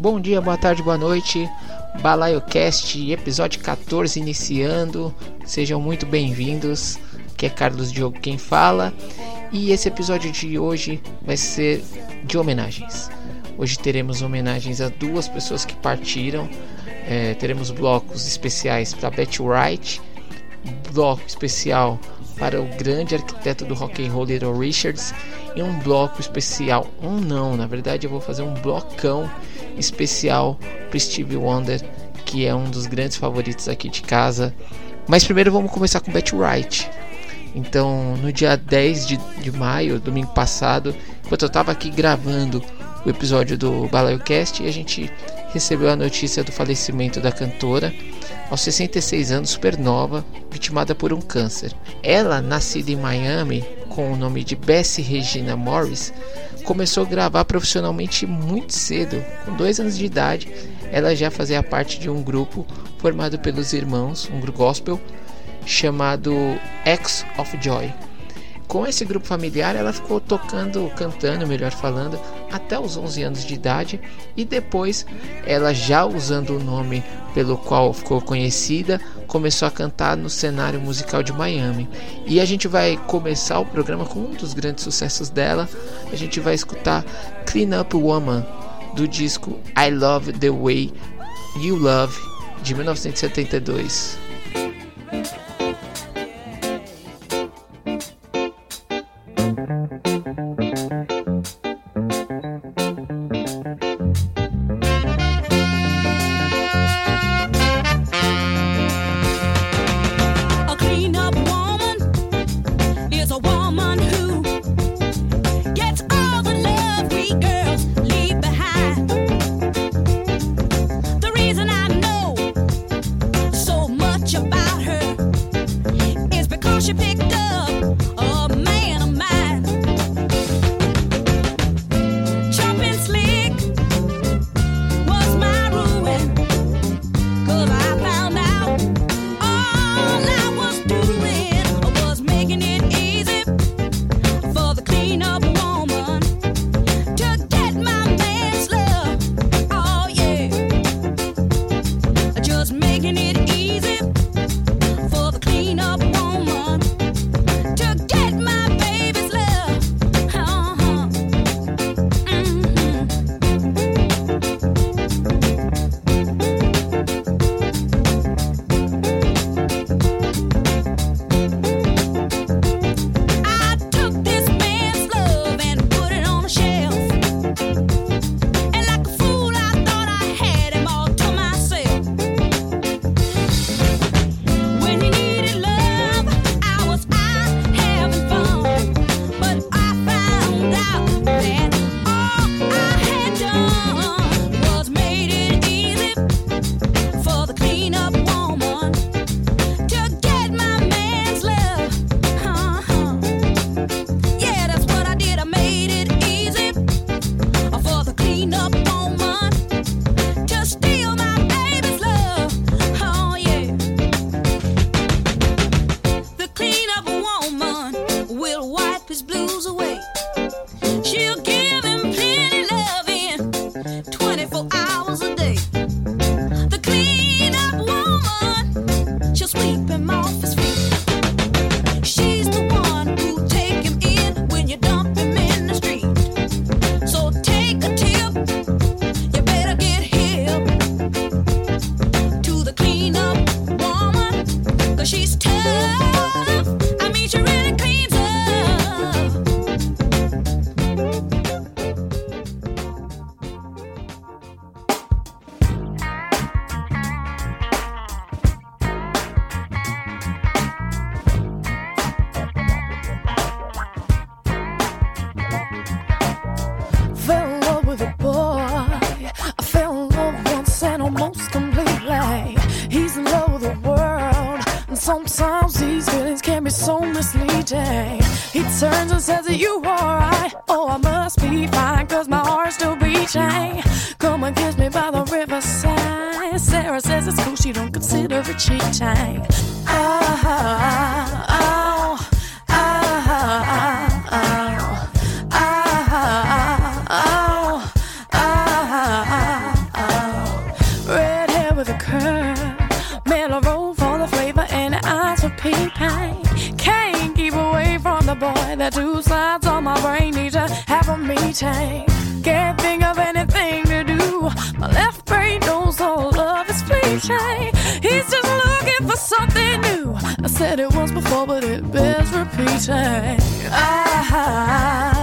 [0.00, 1.50] Bom dia, boa tarde, boa noite.
[2.00, 5.12] BalaioCast, episódio 14 iniciando.
[5.44, 6.96] Sejam muito bem-vindos.
[7.32, 8.94] Aqui é Carlos Diogo quem fala.
[9.50, 11.82] E esse episódio de hoje vai ser
[12.22, 13.10] de homenagens.
[13.58, 16.48] Hoje teremos homenagens a duas pessoas que partiram.
[17.04, 20.00] É, teremos blocos especiais para Betty Wright,
[20.92, 21.98] bloco especial
[22.38, 25.12] para o grande arquiteto do rock and roll Little Richards
[25.56, 29.28] e um bloco especial, um não, na verdade eu vou fazer um blocão
[29.78, 31.82] especial para Stevie Wonder,
[32.24, 34.54] que é um dos grandes favoritos aqui de casa.
[35.06, 36.90] Mas primeiro vamos começar com Betty Wright.
[37.54, 42.62] Então, no dia 10 de, de maio, domingo passado, enquanto eu estava aqui gravando
[43.04, 45.10] o episódio do BalaioCast, a gente
[45.52, 47.92] recebeu a notícia do falecimento da cantora
[48.50, 51.72] aos 66 anos, super nova, vitimada por um câncer.
[52.02, 56.12] Ela, nascida em Miami com o nome de Bessie Regina Morris,
[56.68, 59.24] começou a gravar profissionalmente muito cedo.
[59.46, 60.52] Com dois anos de idade,
[60.92, 62.66] ela já fazia parte de um grupo
[62.98, 65.00] formado pelos irmãos, um grupo gospel
[65.64, 66.30] chamado
[66.84, 67.90] X of Joy.
[68.68, 72.20] Com esse grupo familiar, ela ficou tocando, cantando, melhor falando,
[72.52, 73.98] até os 11 anos de idade
[74.36, 75.06] e depois,
[75.46, 77.02] ela já usando o nome
[77.32, 81.88] pelo qual ficou conhecida, começou a cantar no cenário musical de Miami.
[82.26, 85.66] E a gente vai começar o programa com um dos grandes sucessos dela.
[86.12, 87.02] A gente vai escutar
[87.46, 88.46] Clean Up Woman
[88.94, 90.92] do disco I Love the Way
[91.62, 92.18] You Love
[92.62, 94.27] de 1972.
[305.58, 305.92] pink.
[306.78, 308.76] Can't keep away from the boy.
[308.76, 312.06] The two sides of my brain need to have a meeting.
[312.42, 314.50] Can't think of anything to do.
[314.78, 317.72] My left brain knows all love is fleeting.
[318.06, 320.14] He's just looking for something new.
[320.44, 323.38] I said it once before, but it bears repeating.
[323.70, 325.17] Ah.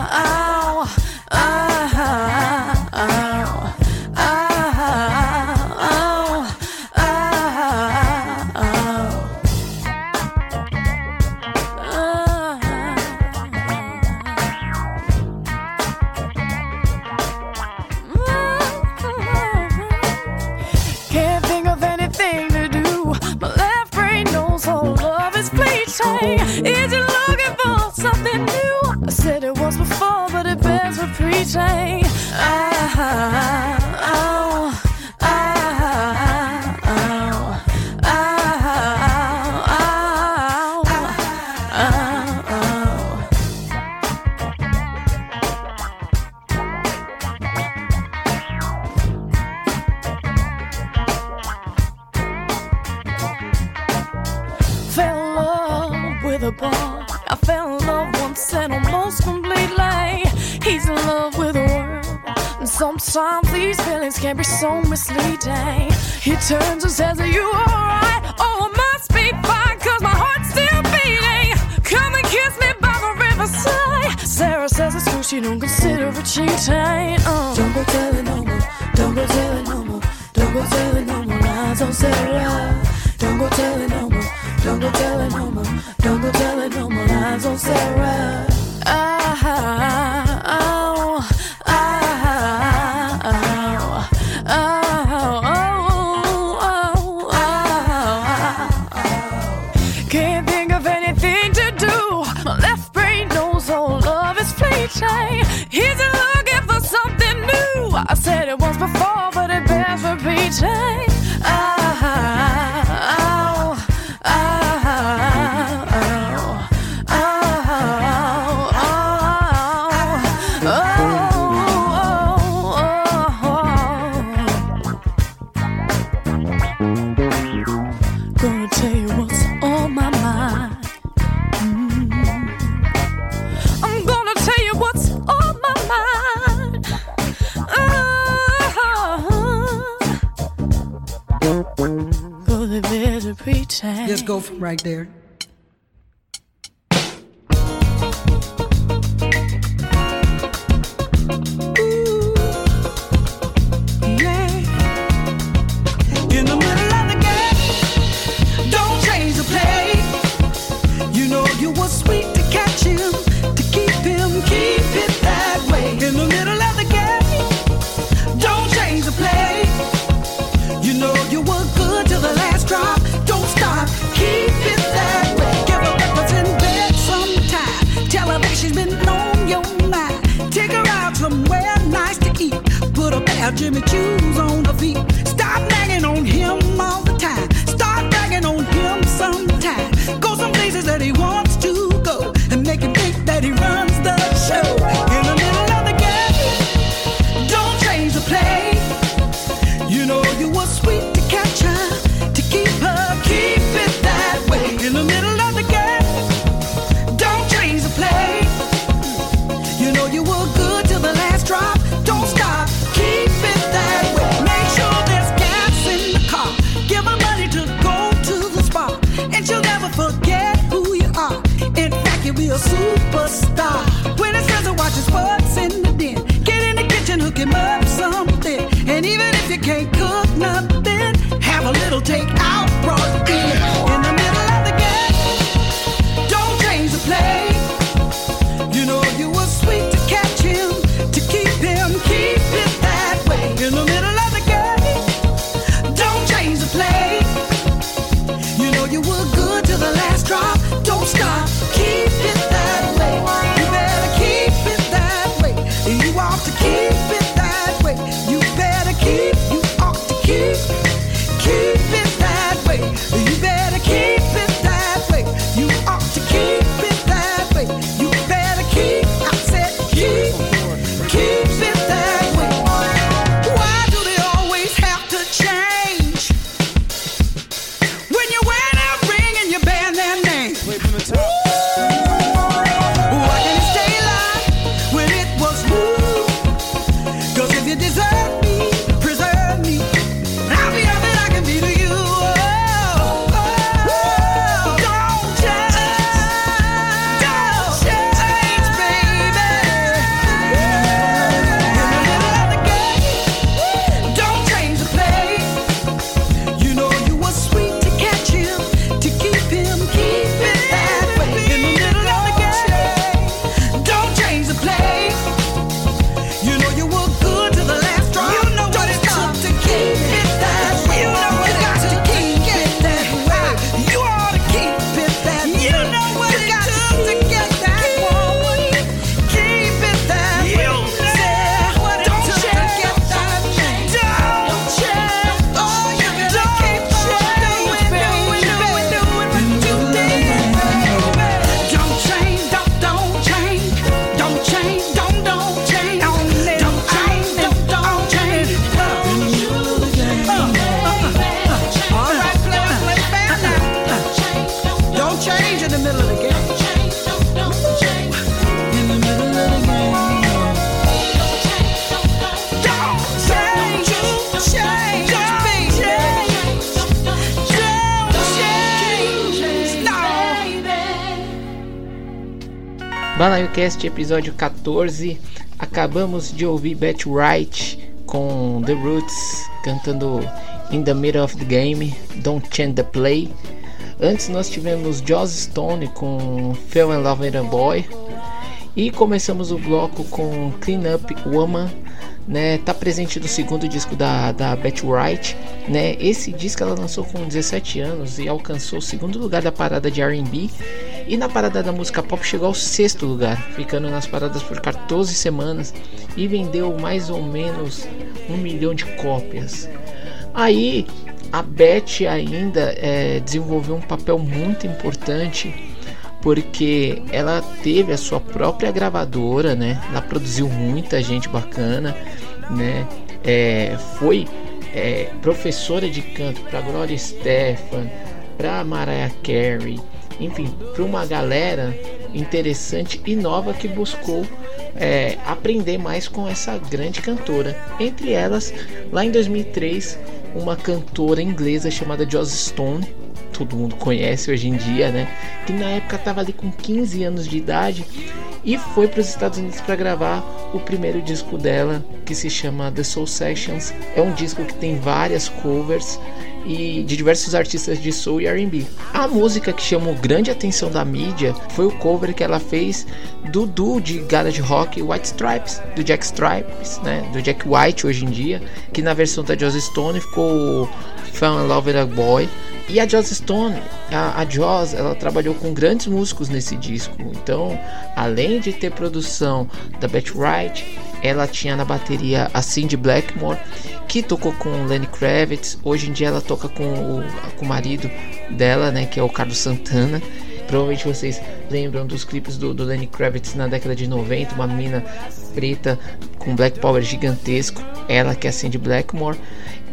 [83.18, 84.24] Don't go telling no more.
[84.64, 85.66] Don't go telling no more.
[86.00, 88.48] Don't go telling no more lies on Sarah.
[88.88, 91.30] Oh, oh,
[91.66, 92.36] oh, oh.
[105.70, 107.96] He's looking for something new.
[107.96, 111.05] I said it once before, but it bears repeating.
[144.66, 145.08] right there.
[373.66, 375.20] BalaioCast episódio 14.
[375.58, 380.20] Acabamos de ouvir Betty Wright com The Roots cantando
[380.70, 383.32] In the Middle of the Game, Don't Change the Play.
[384.00, 387.86] Antes nós tivemos Joss Stone com Fell in Love with a Boy.
[388.76, 391.72] E começamos o bloco com Clean Up Woman
[392.28, 395.96] né, tá presente no segundo disco da, da Betty Wright, né?
[396.00, 400.02] Esse disco ela lançou com 17 anos e alcançou o segundo lugar da parada de
[400.02, 400.50] R&B
[401.08, 405.14] e na parada da música pop chegou ao sexto lugar, ficando nas paradas por 14
[405.14, 405.74] semanas
[406.18, 407.88] e vendeu mais ou menos
[408.30, 409.70] um milhão de cópias.
[410.34, 410.86] Aí
[411.32, 415.54] a Betty ainda é, desenvolveu um papel muito importante
[416.22, 419.80] porque ela teve a sua própria gravadora, né?
[419.92, 421.96] Ela produziu muita gente bacana,
[422.50, 422.88] né?
[423.24, 424.28] É, foi
[424.74, 427.90] é, professora de canto para Gloria Stefan,
[428.38, 429.80] para Mariah Carey,
[430.20, 431.78] enfim, para uma galera
[432.14, 434.26] interessante e nova que buscou
[434.76, 437.56] é, aprender mais com essa grande cantora.
[437.80, 438.54] Entre elas,
[438.92, 440.00] lá em 2003,
[440.36, 442.86] uma cantora inglesa chamada Joss Stone
[443.38, 445.08] todo mundo conhece hoje em dia, né?
[445.46, 447.86] Que na época estava ali com 15 anos de idade
[448.44, 452.72] e foi para os Estados Unidos para gravar o primeiro disco dela, que se chama
[452.72, 453.74] The Soul Sessions.
[453.96, 456.00] É um disco que tem várias covers
[456.46, 458.66] e de diversos artistas de soul e R&B.
[458.94, 462.86] A música que chamou grande atenção da mídia foi o cover que ela fez
[463.32, 468.06] do duo de garage rock White Stripes, do Jack Stripes, né, do Jack White hoje
[468.06, 470.70] em dia, que na versão da Joss Stone ficou
[471.22, 472.30] in Love a Boy.
[472.68, 473.62] E a Joss Stone,
[473.92, 476.96] a, a Joss, ela trabalhou com grandes músicos nesse disco.
[477.00, 477.60] Então,
[477.96, 479.48] além de ter produção
[479.80, 480.66] da Betty Wright,
[481.06, 483.38] ela tinha na bateria a Cindy Blackmore,
[483.88, 485.58] que tocou com Lenny Kravitz.
[485.64, 487.04] Hoje em dia ela toca com o,
[487.38, 487.90] com o marido
[488.32, 490.02] dela, né, que é o Carlos Santana.
[490.48, 494.84] Provavelmente vocês lembram dos clipes do, do Lenny Kravitz na década de 90, uma menina
[495.34, 495.80] preta
[496.18, 499.18] com black power gigantesco, ela que é a Cindy Blackmore.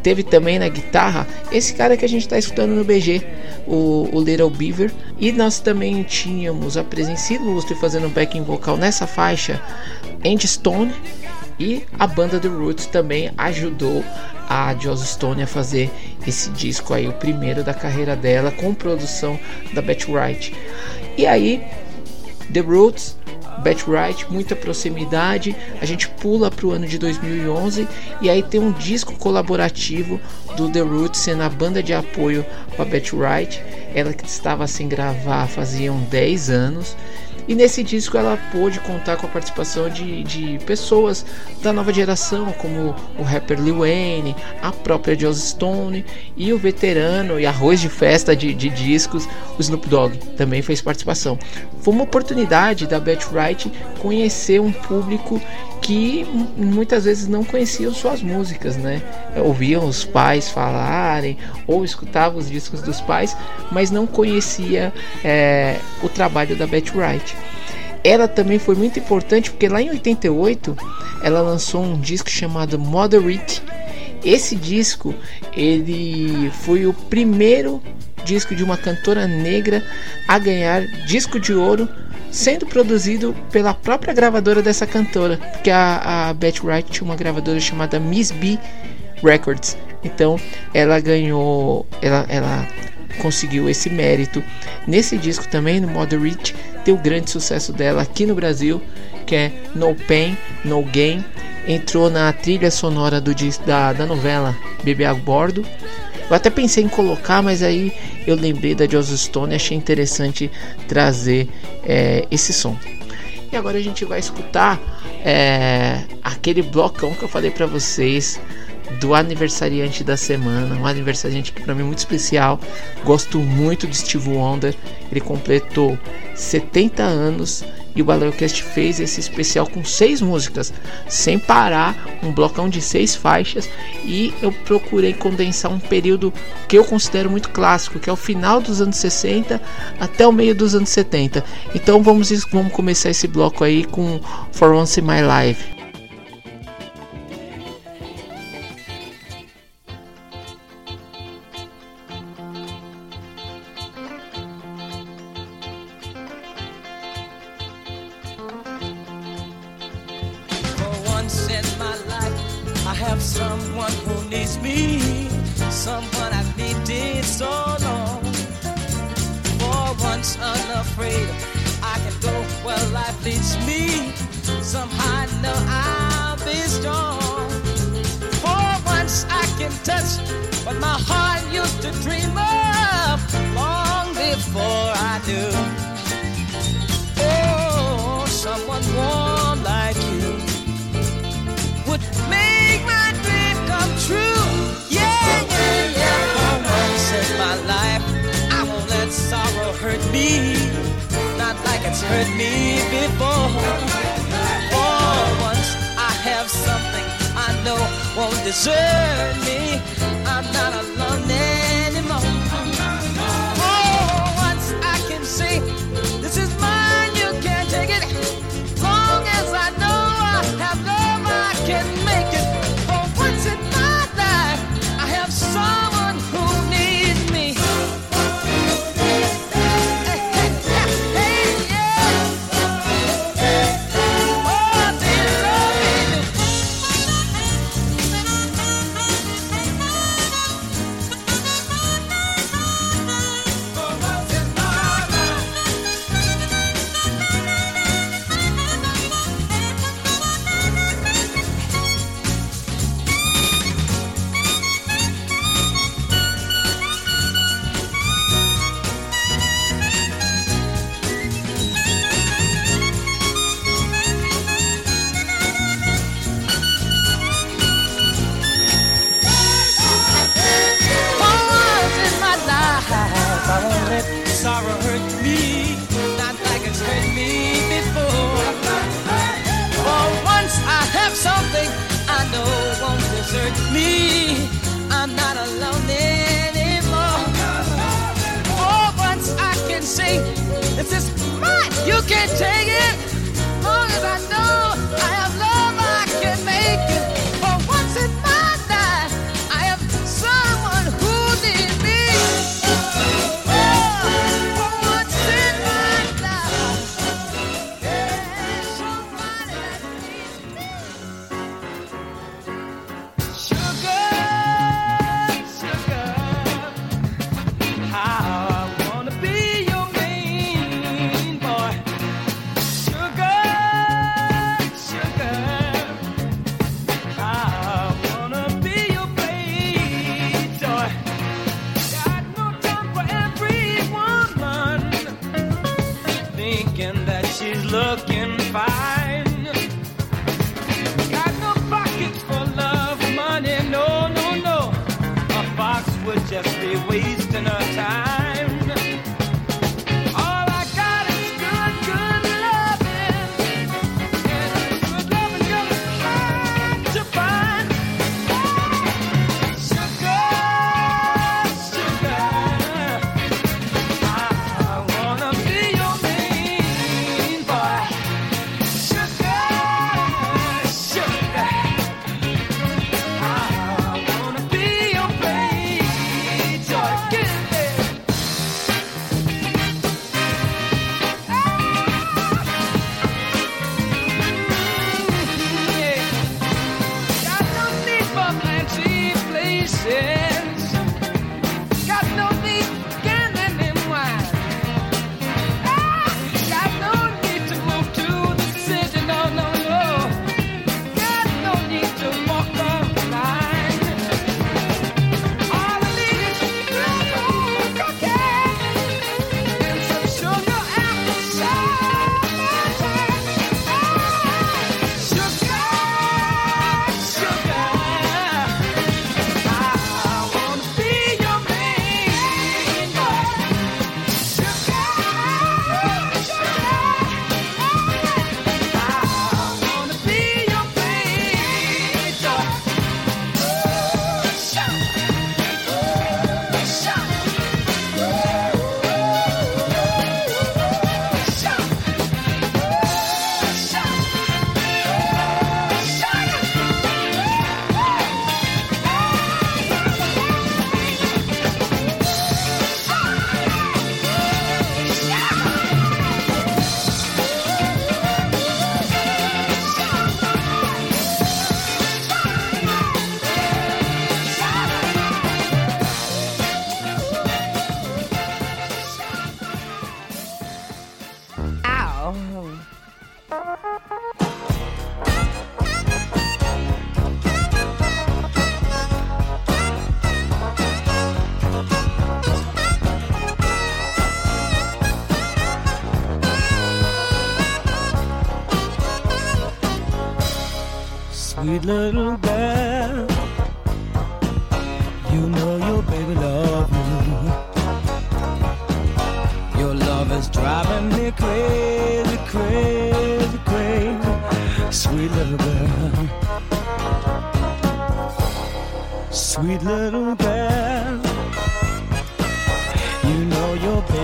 [0.02, 3.22] Teve também na guitarra esse cara que a gente está escutando no BG,
[3.66, 4.92] o, o, Little Beaver.
[5.18, 9.62] E nós também tínhamos a presença ilustre fazendo backing vocal nessa faixa,
[10.24, 10.92] Andy Stone.
[11.58, 14.04] E a banda The Roots também ajudou
[14.48, 15.90] a Joss Stone a fazer
[16.26, 19.38] esse disco aí, o primeiro da carreira dela, com produção
[19.72, 20.54] da Betty Wright.
[21.16, 21.62] E aí,
[22.52, 23.16] The Roots
[23.62, 25.54] Betty Wright, muita proximidade.
[25.80, 27.86] A gente pula para o ano de 2011
[28.20, 30.20] e aí tem um disco colaborativo
[30.56, 32.44] do The Roots sendo a banda de apoio
[32.74, 33.62] para Betty Wright.
[33.94, 36.96] Ela que estava sem gravar faziam 10 anos
[37.46, 41.24] e nesse disco ela pôde contar com a participação de, de pessoas
[41.62, 46.04] da nova geração, como o rapper Lil Wayne, a própria Joss Stone
[46.36, 50.80] e o veterano e arroz de festa de, de discos, o Snoop Dogg, também fez
[50.80, 51.38] participação.
[51.80, 55.40] Foi uma oportunidade da Betty Wright conhecer um público
[55.82, 56.24] que
[56.56, 59.02] muitas vezes não conheciam suas músicas, né?
[59.36, 61.36] Ouviam os pais falarem
[61.66, 63.36] ou escutavam os discos dos pais,
[63.70, 64.92] mas não conhecia
[65.24, 67.36] é, o trabalho da Betty Wright.
[68.04, 70.76] Ela também foi muito importante porque lá em 88
[71.22, 73.62] ela lançou um disco chamado Mother It.
[74.24, 75.12] Esse disco
[75.52, 77.82] ele foi o primeiro
[78.24, 79.84] disco de uma cantora negra
[80.28, 81.88] a ganhar disco de ouro
[82.32, 87.60] sendo produzido pela própria gravadora dessa cantora, porque a, a Betty Wright tinha uma gravadora
[87.60, 88.58] chamada Miss B
[89.22, 89.76] Records.
[90.02, 90.40] Então
[90.74, 92.66] ela ganhou, ela, ela
[93.18, 94.42] conseguiu esse mérito.
[94.86, 98.82] Nesse disco também, no Mother Rich, tem o grande sucesso dela aqui no Brasil,
[99.26, 101.24] que é No Pain, No Gain.
[101.68, 103.32] Entrou na trilha sonora do,
[103.64, 105.64] da, da novela Bebê a Bordo.
[106.28, 107.92] Eu até pensei em colocar, mas aí
[108.26, 110.50] eu lembrei da Joss Stone e achei interessante
[110.88, 111.48] trazer
[111.84, 112.76] é, esse som.
[113.52, 114.80] E agora a gente vai escutar
[115.24, 118.40] é, aquele blocão que eu falei para vocês
[119.00, 122.58] do aniversariante da semana, um aniversariante que para mim é muito especial.
[123.04, 124.74] Gosto muito de Steve Wonder.
[125.10, 125.98] Ele completou
[126.34, 127.64] 70 anos
[127.94, 130.72] e o Baleocast fez esse especial com seis músicas,
[131.08, 133.68] sem parar, um blocão de seis faixas.
[134.04, 136.32] E eu procurei condensar um período
[136.68, 139.60] que eu considero muito clássico, que é o final dos anos 60
[140.00, 141.44] até o meio dos anos 70.
[141.74, 144.20] Então vamos, vamos começar esse bloco aí com
[144.52, 145.71] For Once in My Life.
[205.48, 207.06] once I have something
[207.36, 207.80] I know
[208.16, 209.80] won't desert me,
[210.26, 211.51] I'm not alone.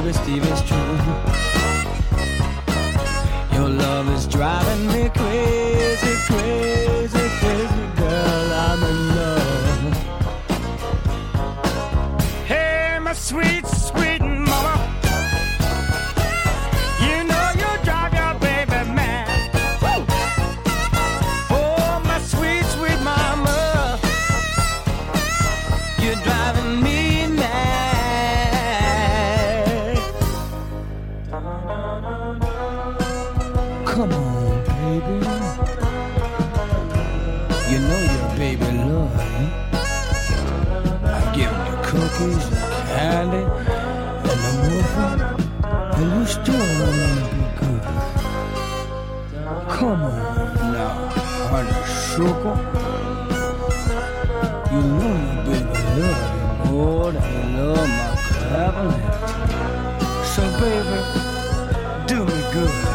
[0.08, 1.27] misty was true.
[52.18, 52.56] Sugar.
[54.72, 59.06] You know your baby love you more than you love my cabinet.
[60.32, 60.98] So baby,
[62.08, 62.87] do me good.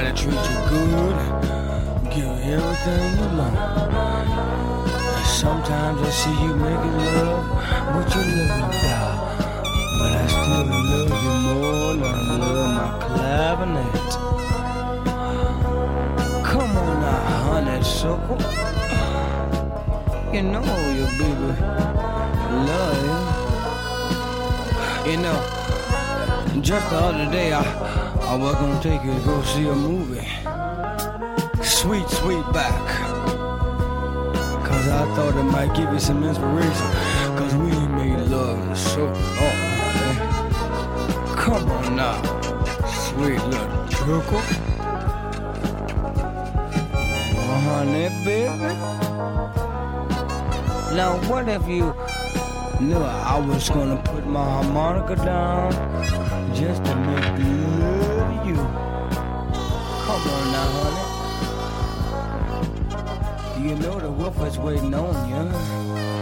[0.00, 1.16] Try to treat you good,
[2.10, 3.56] give you everything you want.
[5.26, 7.44] Sometimes I see you making love
[7.96, 9.14] with your little doll.
[9.98, 14.10] But I still love you more than I love my clavinet.
[16.44, 18.38] Come on now, honey sugar.
[20.32, 21.50] You know your baby
[22.68, 23.18] love you.
[25.10, 25.38] You know,
[26.60, 27.62] just the other day I,
[28.30, 30.24] I was gonna take you to go see a movie.
[31.64, 32.78] Sweet, sweet back.
[34.62, 36.90] Cause I thought it might give you some inspiration.
[37.36, 39.16] Cause we ain't made love in so long,
[39.82, 40.14] honey.
[40.14, 41.34] Eh?
[41.42, 42.22] Come on now,
[43.08, 43.88] sweet little.
[47.34, 48.74] Oh, honey, baby.
[50.94, 51.92] Now, what if you
[52.80, 55.72] knew I was gonna put my harmonica down
[56.54, 57.99] just to make to
[58.50, 58.56] you?
[58.56, 61.06] Come on now, honey.
[63.68, 66.19] You know the wolf is waiting on you.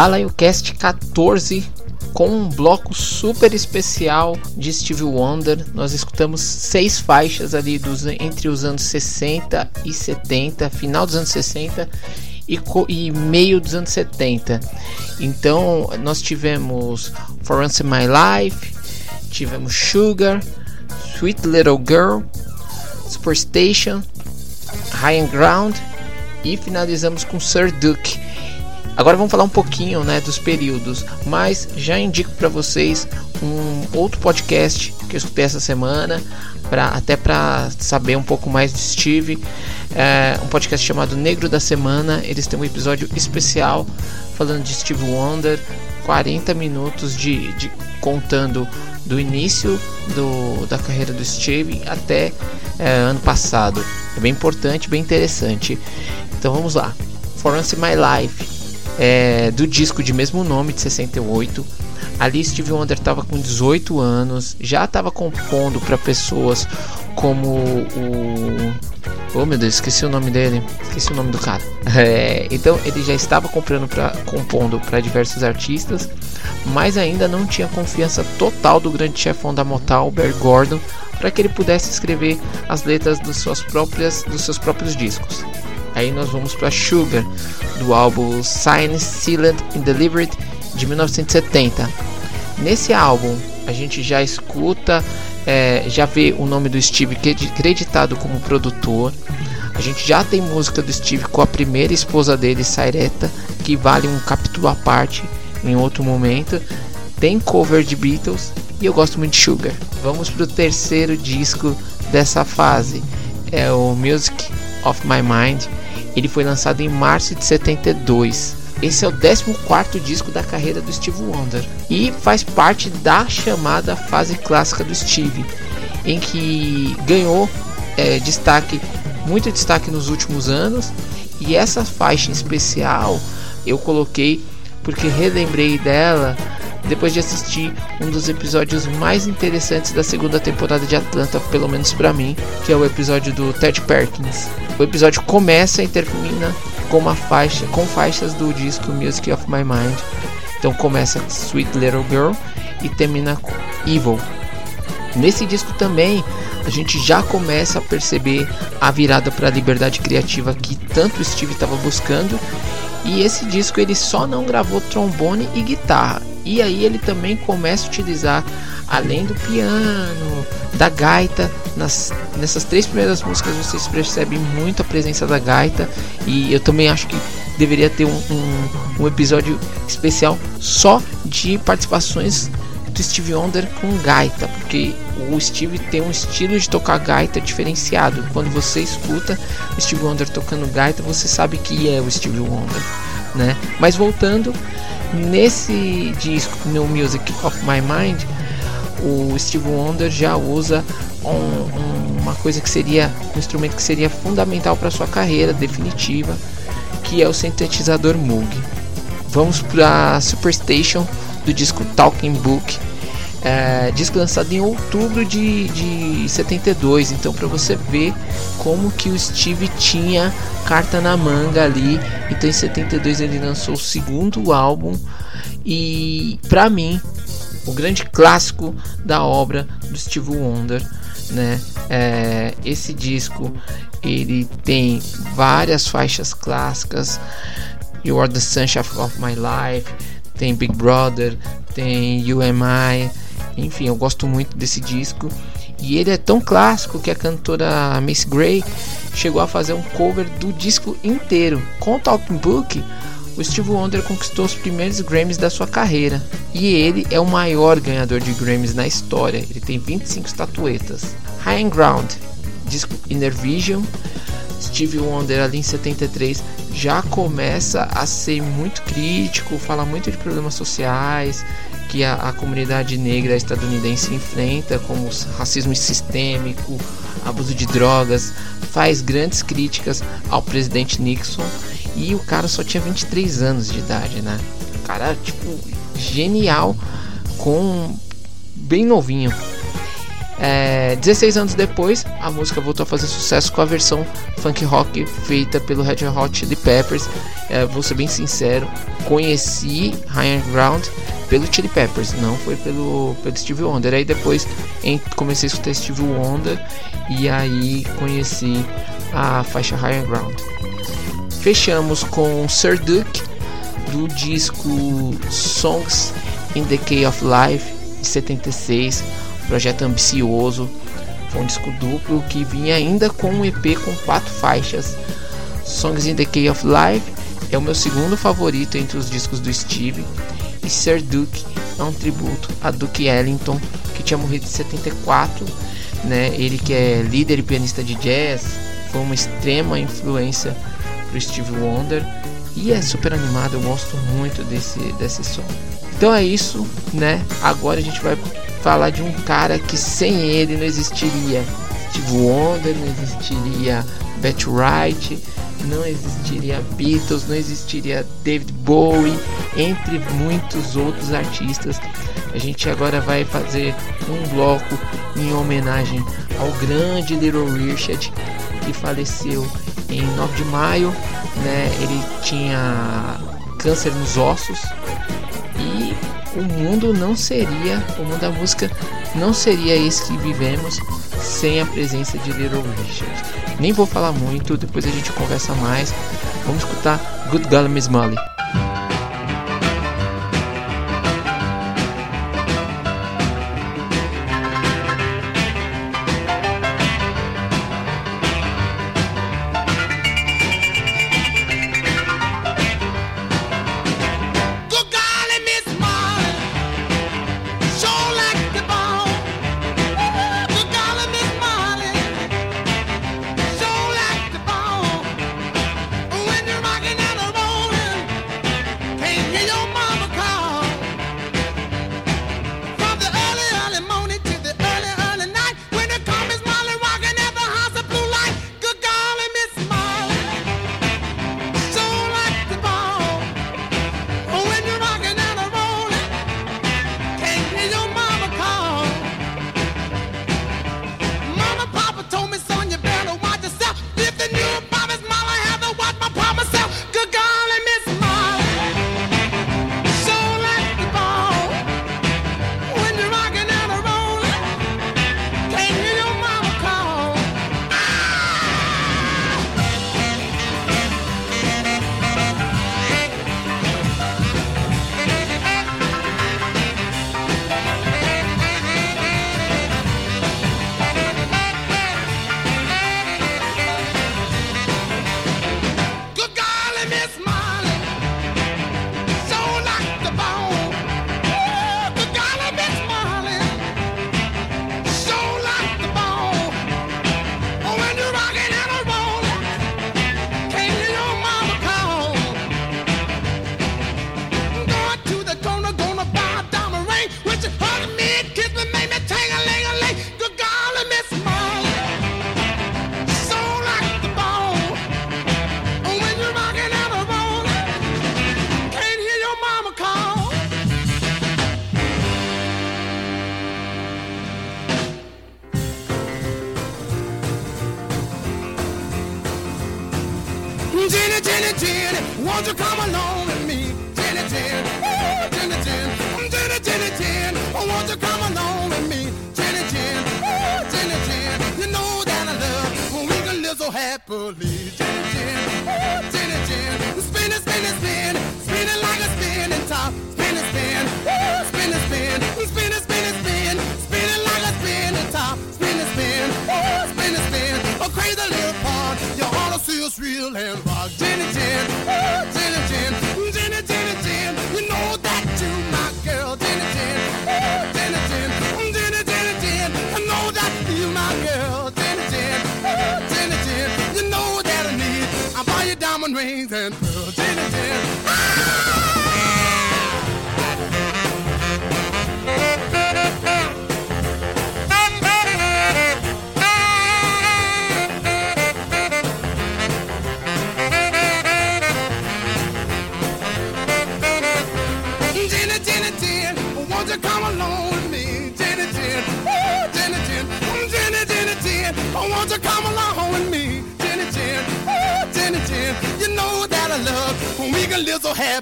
[0.00, 1.62] BalaioCast 14
[2.14, 5.62] com um bloco super especial de Steve Wonder.
[5.74, 11.28] Nós escutamos seis faixas ali dos, entre os anos 60 e 70, final dos anos
[11.28, 11.86] 60
[12.48, 14.60] e, e meio dos anos 70.
[15.20, 18.72] Então nós tivemos For Once in My Life,
[19.30, 20.42] tivemos Sugar,
[21.14, 22.22] Sweet Little Girl,
[23.06, 24.02] Superstation,
[24.92, 25.76] High and Ground
[26.42, 28.29] e finalizamos com Sir Duke.
[28.96, 33.08] Agora vamos falar um pouquinho né, dos períodos, mas já indico para vocês
[33.42, 36.22] um outro podcast que eu escutei essa semana,
[36.68, 39.42] pra, até para saber um pouco mais de Steve.
[39.94, 42.20] É um podcast chamado Negro da Semana.
[42.24, 43.86] Eles têm um episódio especial
[44.36, 45.58] falando de Steve Wonder,
[46.04, 47.70] 40 minutos de, de
[48.00, 48.66] contando
[49.04, 49.78] do início
[50.14, 52.32] do, da carreira do Steve até
[52.78, 53.84] é, ano passado.
[54.16, 55.78] É bem importante, bem interessante.
[56.38, 56.94] Então vamos lá.
[57.36, 58.59] For Once My Life
[59.02, 61.64] é, do disco de mesmo nome, de 68.
[62.18, 66.68] Ali Steve Wonder estava com 18 anos, já estava compondo para pessoas
[67.16, 68.74] como o.
[69.32, 70.62] Oh meu Deus, esqueci o nome dele.
[70.82, 71.62] Esqueci o nome do cara.
[71.96, 76.10] É, então ele já estava comprando pra, compondo para diversos artistas,
[76.66, 80.78] mas ainda não tinha confiança total do grande chefão da Motown, Barry Gordon,
[81.18, 82.38] para que ele pudesse escrever
[82.68, 85.42] as letras dos, suas próprias, dos seus próprios discos.
[85.94, 87.24] Aí nós vamos para Sugar,
[87.78, 90.32] do álbum Signed, Sealed and Delivered
[90.74, 91.90] de 1970.
[92.58, 93.36] Nesse álbum
[93.66, 95.04] a gente já escuta,
[95.46, 97.16] é, já vê o nome do Steve
[97.56, 99.12] creditado como produtor.
[99.74, 103.30] A gente já tem música do Steve com a primeira esposa dele, Saireta,
[103.64, 105.24] que vale um capítulo à parte
[105.64, 106.60] em outro momento.
[107.18, 109.72] Tem cover de Beatles e eu gosto muito de Sugar.
[110.02, 111.76] Vamos para o terceiro disco
[112.10, 113.02] dessa fase,
[113.52, 114.50] é o Music
[114.84, 115.64] of My Mind
[116.16, 118.56] ele foi lançado em março de 72.
[118.82, 123.94] Esse é o 14 disco da carreira do Steve Wonder e faz parte da chamada
[123.94, 125.44] fase clássica do Steve,
[126.04, 127.48] em que ganhou
[127.96, 128.80] é, destaque,
[129.26, 130.90] muito destaque nos últimos anos.
[131.40, 133.20] E essa faixa em especial
[133.66, 134.42] eu coloquei
[134.82, 136.36] porque relembrei dela
[136.88, 141.92] depois de assistir um dos episódios mais interessantes da segunda temporada de Atlanta, pelo menos
[141.92, 144.48] para mim, que é o episódio do Ted Perkins.
[144.78, 146.54] O episódio começa e termina
[146.88, 149.98] com uma faixa, com faixas do disco Music of My Mind.
[150.58, 152.32] Então começa Sweet Little Girl
[152.82, 153.52] e termina com
[153.86, 154.18] Evil.
[155.16, 156.22] Nesse disco também
[156.64, 158.48] a gente já começa a perceber
[158.80, 162.38] a virada para a liberdade criativa que tanto Steve estava buscando.
[163.04, 166.20] E esse disco ele só não gravou trombone e guitarra.
[166.44, 168.44] E aí ele também começa a utilizar,
[168.88, 175.26] além do piano, da gaita, nas, nessas três primeiras músicas vocês percebem muito a presença
[175.26, 175.88] da gaita.
[176.26, 177.16] E eu também acho que
[177.58, 178.68] deveria ter um, um,
[179.00, 182.50] um episódio especial só de participações
[182.90, 184.94] do Steve Wonder com gaita, porque
[185.30, 188.24] o Steve tem um estilo de tocar gaita diferenciado.
[188.32, 189.38] Quando você escuta
[189.78, 192.82] Steve Wonder tocando gaita, você sabe que é o Steve Wonder,
[193.34, 193.56] né?
[193.78, 194.52] Mas voltando,
[195.12, 198.22] Nesse disco, No Music of My Mind,
[199.02, 200.84] o Steve Wonder já usa
[201.24, 206.36] um, um, uma coisa que seria um instrumento que seria fundamental para sua carreira definitiva,
[207.02, 208.46] que é o sintetizador Moog.
[209.28, 211.06] Vamos para Superstation
[211.44, 212.78] do disco Talking Book,
[213.42, 217.12] é, disco lançado em outubro de, de 72.
[217.12, 218.12] Então, para você ver
[218.58, 220.32] como que o Steve tinha
[220.66, 221.98] carta na manga ali.
[222.30, 224.98] Então, em 72 ele lançou o segundo álbum
[225.64, 227.00] e, para mim,
[227.66, 228.74] o grande clássico
[229.04, 230.82] da obra do Steve Wonder,
[231.30, 231.60] né?
[231.88, 233.52] É, esse disco
[234.02, 235.02] ele tem
[235.34, 237.20] várias faixas clássicas.
[238.04, 239.92] You Are the Sunshine of My Life,
[240.38, 241.36] tem Big Brother,
[241.74, 243.10] tem You Am I
[243.56, 245.28] enfim, eu gosto muito desse disco.
[245.82, 248.62] E ele é tão clássico que a cantora Miss Gray
[249.14, 251.62] chegou a fazer um cover do disco inteiro.
[251.78, 252.82] Com o Talking Book,
[253.36, 256.22] o Steve Wonder conquistou os primeiros Grammys da sua carreira.
[256.52, 259.38] E ele é o maior ganhador de Grammys na história.
[259.38, 261.14] Ele tem 25 estatuetas.
[261.40, 262.10] High and Ground,
[262.66, 263.82] disco Inner Vision.
[264.60, 266.42] Steve Wonder ali em 73
[266.72, 271.44] já começa a ser muito crítico, fala muito de problemas sociais,
[271.90, 276.78] que a, a comunidade negra estadunidense enfrenta, como racismo sistêmico,
[277.24, 278.32] abuso de drogas,
[278.70, 281.44] faz grandes críticas ao presidente Nixon
[281.96, 284.38] e o cara só tinha 23 anos de idade, né?
[284.76, 285.58] O cara, tipo,
[285.96, 286.76] genial,
[287.36, 287.92] com
[288.54, 289.34] bem novinho.
[290.38, 294.06] É, 16 anos depois, a música voltou a fazer sucesso com a versão
[294.38, 297.08] funk rock feita pelo Red Hot Chili Peppers.
[297.50, 298.66] É, vou ser bem sincero,
[299.06, 300.84] conheci Higher Ground
[301.30, 303.94] pelo Chili Peppers, não foi pelo, pelo Steve Wonder.
[303.94, 304.46] Aí depois
[304.82, 306.60] em, comecei a escutar Steve Wonder
[307.08, 308.64] e aí conheci
[309.14, 310.34] a faixa Higher Ground.
[311.40, 313.22] Fechamos com Sir Duke
[313.92, 316.12] do disco Songs
[316.54, 319.04] in the Key of Life de 76
[319.46, 320.68] projeto ambicioso.
[321.30, 324.96] Foi um disco duplo que vinha ainda com um EP com quatro faixas.
[325.64, 327.12] Songs in the Key of Life
[327.52, 330.04] é o meu segundo favorito entre os discos do Steve.
[330.62, 331.44] E Sir Duke
[331.78, 333.60] é um tributo a Duke Ellington,
[333.94, 335.46] que tinha morrido em 74.
[336.04, 336.28] Né?
[336.34, 338.54] Ele que é líder e pianista de jazz,
[338.90, 340.56] foi uma extrema influência
[341.10, 342.04] para Steve Wonder.
[342.56, 345.44] E é super animado, eu gosto muito desse, desse som.
[345.96, 347.24] Então é isso, né?
[347.42, 348.16] Agora a gente vai
[348.62, 351.44] falar de um cara que sem ele não existiria
[351.90, 353.84] Steve Wonder, não existiria
[354.20, 355.18] Betty Wright,
[355.64, 359.18] não existiria Beatles, não existiria David Bowie,
[359.56, 361.80] entre muitos outros artistas.
[362.32, 363.74] A gente agora vai fazer
[364.08, 364.78] um bloco
[365.16, 366.04] em homenagem
[366.38, 368.12] ao grande Little Richard
[368.64, 369.46] que faleceu
[369.88, 370.90] em 9 de maio,
[371.42, 371.70] né?
[371.80, 373.18] Ele tinha
[373.58, 374.60] câncer nos ossos
[375.58, 375.94] e
[376.34, 378.70] o mundo não seria, o mundo da música
[379.14, 380.78] não seria esse que vivemos
[381.20, 383.22] sem a presença de Little Richard.
[383.58, 385.92] Nem vou falar muito, depois a gente conversa mais.
[386.46, 386.98] Vamos escutar
[387.30, 388.16] Good Golly Miss Molly.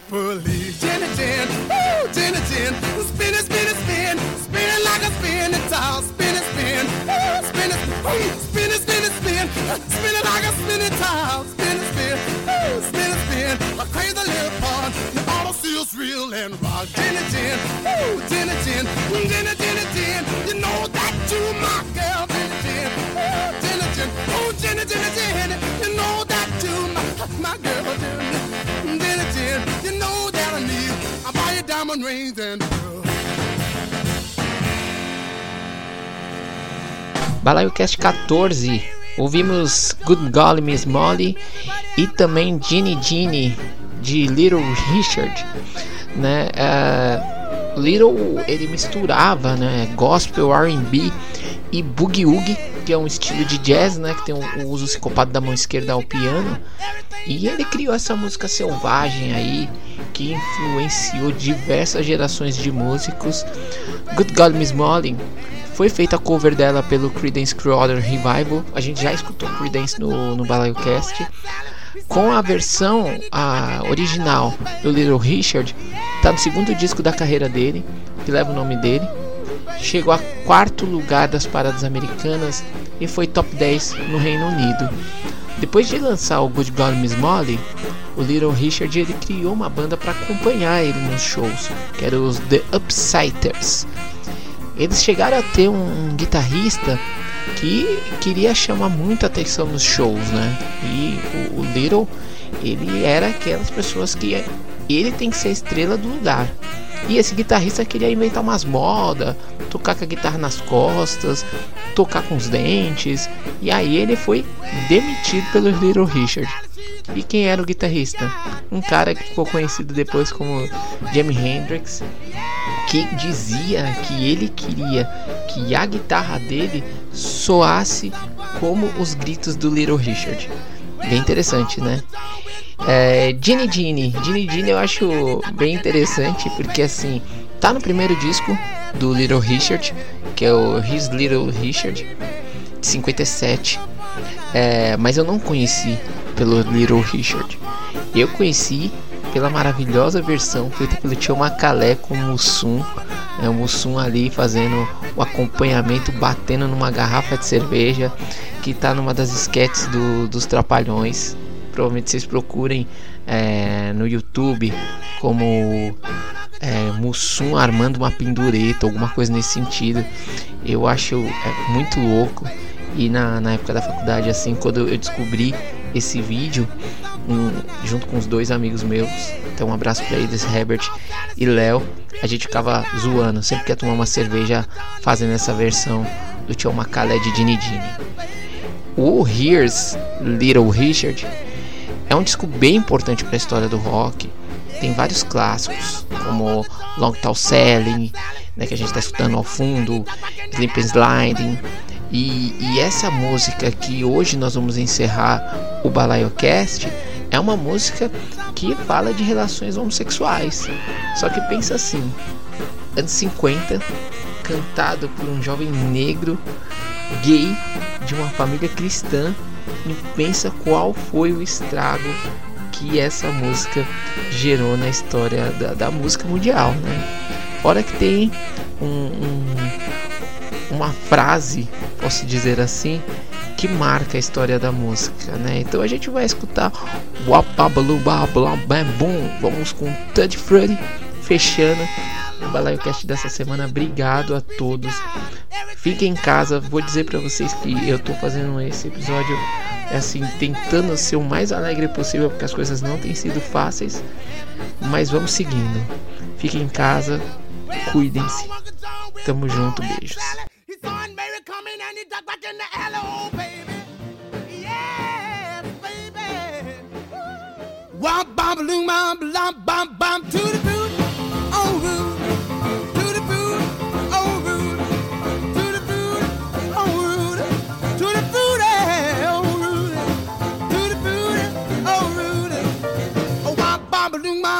[0.09, 0.73] Happily.
[0.81, 2.73] Jenny Jen, ooh, Jenny Jen,
[3.05, 7.71] spin it, spin it, spin, spin like a spinning top, spin it, spin, ooh, spin
[7.71, 7.81] it,
[8.41, 9.49] spin it, spin it, spin,
[9.89, 12.17] spin it like a spinning top, spin it, spin,
[12.49, 16.87] ooh, spin it, spin, a crazy little part, the auto feels real and rock.
[16.89, 18.85] Jenny Jen, ooh, Jenny Jen,
[19.29, 24.53] Jenny, Jenny Jen, you know that you my girl, Jenny Jen, ooh, Jenny Jen, ooh,
[24.57, 25.51] Jenny, Jenny Jen,
[25.83, 26.28] you know
[26.63, 27.05] you my,
[27.41, 27.85] my girl,
[29.85, 30.93] you know that I need,
[31.35, 33.07] buy you diamond rings and pearls.
[37.43, 38.83] Balaio Cast 14.
[39.19, 41.37] Ouvimos Good Golly Miss Molly
[41.97, 43.57] e também Ginny Ginny
[44.01, 45.45] de Little Richard,
[46.15, 46.49] né?
[46.55, 51.13] Uh, Little ele misturava, né, gospel, R&B
[51.71, 54.87] e boogie woogie, que é um estilo de jazz, né, que tem o, o uso
[54.87, 56.59] psicopata da mão esquerda ao piano.
[57.27, 59.69] E ele criou essa música selvagem aí
[60.14, 63.45] que influenciou diversas gerações de músicos.
[64.14, 65.16] Good God Miss Molly
[65.75, 68.64] foi feita a cover dela pelo Creedence Clearwater Revival.
[68.75, 71.27] A gente já escutou Creedence no, no Balaio Cast.
[72.09, 75.77] Com a versão a original do Little Richard,
[76.23, 77.85] tá no segundo disco da carreira dele,
[78.25, 79.07] que leva o nome dele.
[79.81, 82.64] Chegou a quarto lugar das paradas americanas
[83.01, 84.89] e foi top 10 no Reino Unido.
[85.59, 87.59] Depois de lançar o Good God Miss Molly,
[88.16, 92.39] o Little Richard ele criou uma banda para acompanhar ele nos shows, que era os
[92.39, 93.87] The Upsiders.
[94.77, 96.99] Eles chegaram a ter um, um guitarrista
[97.57, 100.59] que queria chamar muita atenção nos shows, né?
[100.85, 101.19] E
[101.53, 102.09] o, o Little,
[102.62, 104.45] ele era aquelas pessoas que
[104.89, 106.49] ele tem que ser a estrela do lugar.
[107.09, 109.37] E esse guitarrista queria inventar umas modas,
[109.71, 111.45] tocar com a guitarra nas costas,
[111.95, 113.29] tocar com os dentes.
[113.63, 114.45] E aí ele foi
[114.89, 116.51] demitido pelo Little Richard.
[117.15, 118.31] E quem era o guitarrista?
[118.71, 120.69] Um cara que ficou conhecido depois como
[121.13, 122.03] Jimi Hendrix,
[122.89, 125.05] que dizia que ele queria
[125.49, 128.13] que a guitarra dele soasse
[128.61, 130.51] como os gritos do Little Richard.
[131.09, 132.03] Bem interessante, né?
[132.91, 137.20] É, Ginny Ginny, Ginny Ginny eu acho bem interessante porque assim
[137.61, 138.57] tá no primeiro disco
[138.95, 139.95] do Little Richard,
[140.34, 142.03] que é o His Little Richard,
[142.80, 143.78] de 57.
[144.55, 145.99] É, mas eu não conheci
[146.34, 147.59] pelo Little Richard.
[148.14, 148.91] Eu conheci
[149.34, 152.82] pela maravilhosa versão feita pelo tio Macalé com o Mussum.
[153.43, 158.11] É, o Mussum ali fazendo o acompanhamento, batendo numa garrafa de cerveja,
[158.62, 161.36] que tá numa das esquetes do, dos Trapalhões.
[161.79, 162.89] Provavelmente vocês procurem
[163.24, 164.74] é, no YouTube
[165.20, 165.97] como
[166.59, 170.05] é, Mussum armando uma pendureta, alguma coisa nesse sentido.
[170.66, 172.51] Eu acho é, muito louco.
[172.97, 175.55] E na, na época da faculdade, assim, quando eu descobri
[175.95, 176.66] esse vídeo,
[177.29, 177.53] um,
[177.87, 179.09] junto com os dois amigos meus,
[179.55, 180.83] então um abraço para eles, Herbert
[181.37, 181.81] e Léo,
[182.20, 184.66] a gente ficava zoando, sempre que ia tomar uma cerveja
[185.01, 186.05] fazendo essa versão
[186.45, 187.87] do Tio Macalé de Dini Dini.
[188.97, 191.24] O Here's Little Richard
[192.09, 194.31] é um disco bem importante para a história do rock.
[194.81, 196.65] Tem vários clássicos, como
[196.97, 198.13] Long Tall Selling,
[198.57, 200.05] né, que a gente está escutando ao fundo,
[200.53, 201.59] Sleep Sliding,
[202.11, 206.89] e, e, essa música que hoje nós vamos encerrar o Balaiocast
[207.31, 208.11] é uma música
[208.55, 210.69] que fala de relações homossexuais.
[211.17, 212.03] Só que pensa assim,
[212.97, 213.83] anos 50,
[214.43, 216.39] cantado por um jovem negro
[217.23, 217.55] gay
[218.07, 219.35] de uma família cristã
[219.89, 222.09] e pensa qual foi o estrago
[222.72, 223.86] que essa música
[224.30, 227.59] gerou na história da, da música mundial, né?
[227.62, 228.30] Fora que tem
[228.80, 229.45] um, um
[230.70, 231.68] uma frase,
[232.01, 233.03] posso dizer assim,
[233.57, 235.61] que marca a história da música, né?
[235.61, 236.72] Então a gente vai escutar
[238.99, 239.39] Boom.
[239.41, 240.78] Vamos com Tud Freddy
[241.22, 241.82] fechando
[242.41, 243.66] o Balaio Cast dessa semana.
[243.66, 244.95] Obrigado a todos.
[245.79, 246.59] Fiquem em casa.
[246.59, 249.37] Vou dizer para vocês que eu tô fazendo esse episódio
[249.97, 254.03] assim, tentando ser o mais alegre possível, porque as coisas não têm sido fáceis.
[254.81, 255.87] Mas vamos seguindo.
[256.37, 257.20] Fiquem em casa.
[257.93, 258.49] Cuidem-se.
[259.24, 259.81] Tamo junto.
[259.83, 260.18] Beijos.